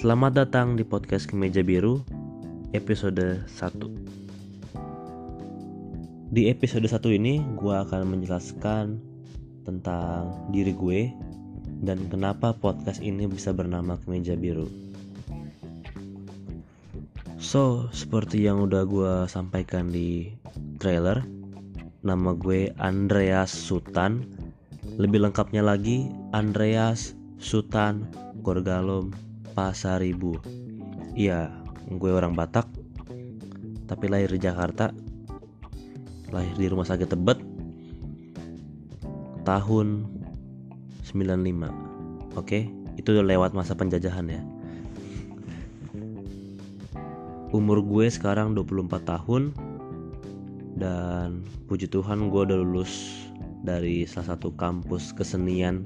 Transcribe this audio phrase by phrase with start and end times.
[0.00, 2.00] Selamat datang di podcast Kemeja Biru
[2.72, 8.96] episode 1 Di episode 1 ini gue akan menjelaskan
[9.68, 11.12] tentang diri gue
[11.84, 14.72] dan kenapa podcast ini bisa bernama Kemeja Biru.
[17.36, 20.32] So, seperti yang udah gue sampaikan di
[20.80, 21.28] trailer
[22.00, 24.24] Nama gue Andreas Sutan
[24.96, 28.08] Lebih lengkapnya lagi Andreas Sutan
[28.40, 29.28] Gorgalom
[29.60, 30.40] Pasaribu.
[31.12, 31.52] Iya,
[31.92, 32.64] gue orang Batak,
[33.84, 34.88] tapi lahir di Jakarta.
[36.32, 37.36] Lahir di rumah sakit Tebet
[39.44, 40.08] tahun
[41.04, 42.40] 95.
[42.40, 44.40] Oke, itu lewat masa penjajahan ya.
[47.52, 49.52] Umur gue sekarang 24 tahun
[50.80, 53.28] dan puji Tuhan gue udah lulus
[53.60, 55.84] dari salah satu kampus kesenian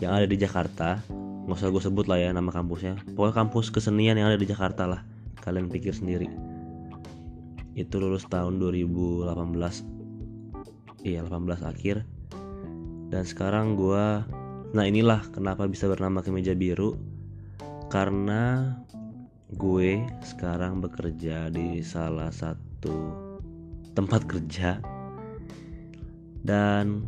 [0.00, 3.00] yang ada di Jakarta nggak usah gue sebut lah ya nama kampusnya.
[3.16, 5.00] Pokoknya kampus kesenian yang ada di Jakarta lah.
[5.40, 6.28] Kalian pikir sendiri.
[7.72, 9.30] Itu lulus tahun 2018
[11.06, 12.04] iya 18 akhir.
[13.10, 14.04] Dan sekarang gue
[14.70, 17.00] nah inilah kenapa bisa bernama kemeja biru.
[17.90, 18.76] Karena
[19.50, 23.10] gue sekarang bekerja di salah satu
[23.96, 24.78] tempat kerja.
[26.40, 27.02] Dan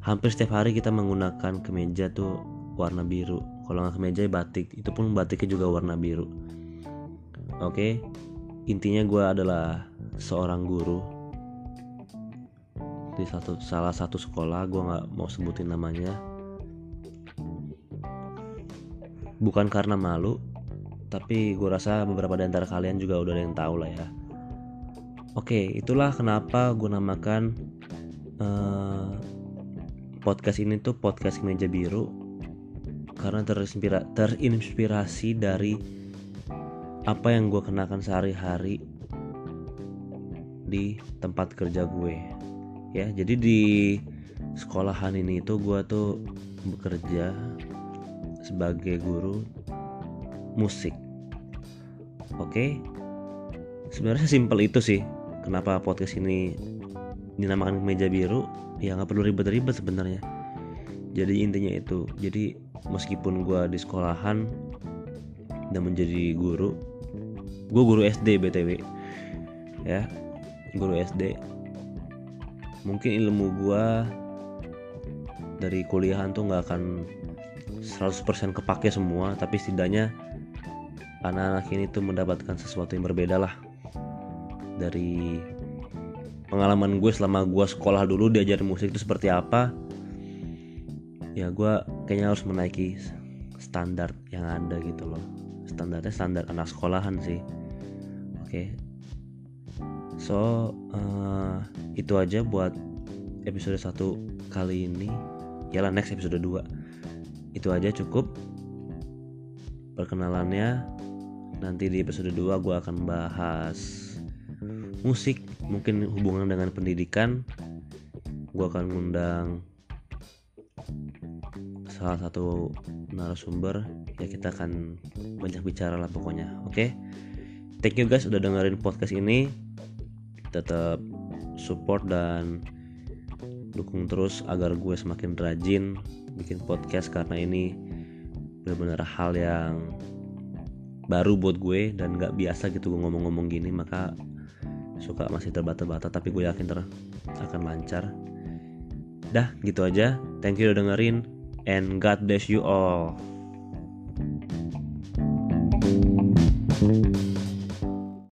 [0.00, 3.44] hampir setiap hari kita menggunakan kemeja tuh warna biru.
[3.68, 4.72] Kalau nggak kemeja batik.
[4.72, 6.24] Itu pun batiknya juga warna biru.
[7.60, 8.00] Oke?
[8.64, 9.84] Intinya gue adalah
[10.16, 11.04] seorang guru
[13.20, 14.64] di satu salah satu sekolah.
[14.72, 16.16] Gue nggak mau sebutin namanya.
[19.40, 20.40] Bukan karena malu
[21.10, 24.06] tapi gue rasa beberapa di antara kalian juga udah ada yang tahu lah ya.
[25.34, 27.54] Oke itulah kenapa gue namakan
[28.38, 29.18] uh,
[30.20, 32.19] podcast ini tuh podcast meja biru
[33.20, 35.76] karena terinspira terinspirasi dari
[37.04, 38.80] apa yang gue kenakan sehari-hari
[40.64, 42.16] di tempat kerja gue.
[42.96, 43.60] Ya jadi di
[44.56, 46.16] sekolahan ini itu gue tuh
[46.64, 47.36] bekerja
[48.40, 49.44] sebagai guru
[50.56, 50.96] musik.
[52.40, 52.80] Oke?
[53.92, 55.04] Sebenarnya simpel itu sih
[55.44, 56.56] kenapa podcast ini
[57.36, 58.48] dinamakan meja biru?
[58.80, 60.39] Ya nggak perlu ribet-ribet sebenarnya
[61.16, 62.06] jadi intinya itu.
[62.18, 62.54] Jadi
[62.88, 64.46] meskipun gue di sekolahan
[65.70, 66.74] dan menjadi guru
[67.70, 68.82] gue guru SD btw
[69.86, 70.02] ya
[70.74, 71.38] guru SD
[72.82, 73.84] mungkin ilmu gue
[75.62, 77.06] dari kuliahan tuh nggak akan
[77.80, 80.10] 100% kepake semua tapi setidaknya
[81.22, 83.54] anak-anak ini tuh mendapatkan sesuatu yang berbeda lah
[84.80, 85.38] dari
[86.48, 89.70] pengalaman gue selama gue sekolah dulu diajarin musik itu seperti apa
[91.34, 91.72] ya gue
[92.06, 92.98] kayaknya harus menaiki
[93.60, 95.22] standar yang ada gitu loh.
[95.68, 97.38] Standarnya standar anak sekolahan sih.
[98.42, 98.50] Oke.
[98.50, 98.66] Okay.
[100.20, 101.64] so uh,
[101.96, 102.74] itu aja buat
[103.46, 105.08] episode 1 kali ini.
[105.70, 106.60] Yalah next episode 2
[107.54, 108.34] itu aja cukup.
[109.94, 110.82] Perkenalannya
[111.60, 113.78] nanti di episode 2 gue akan bahas
[115.06, 115.46] musik.
[115.62, 117.46] Mungkin hubungan dengan pendidikan.
[118.50, 119.69] Gue akan ngundang
[121.90, 122.70] salah satu
[123.10, 123.82] narasumber
[124.16, 124.96] ya kita akan
[125.42, 126.72] banyak bicara lah pokoknya oke?
[126.72, 126.94] Okay?
[127.80, 129.48] thank you guys udah dengerin podcast ini.
[130.52, 131.00] Tetap
[131.56, 132.60] support dan
[133.72, 135.96] dukung terus agar gue semakin rajin
[136.36, 137.72] bikin podcast karena ini
[138.64, 139.94] benar-benar hal yang
[141.08, 144.14] baru buat gue dan gak biasa gitu gue ngomong-ngomong gini maka
[145.00, 146.84] suka masih terbata-bata tapi gue yakin ter
[147.48, 148.12] akan lancar.
[149.32, 151.24] Dah gitu aja thank you udah dengerin
[151.68, 153.16] and God bless you all.
[156.80, 157.19] thank you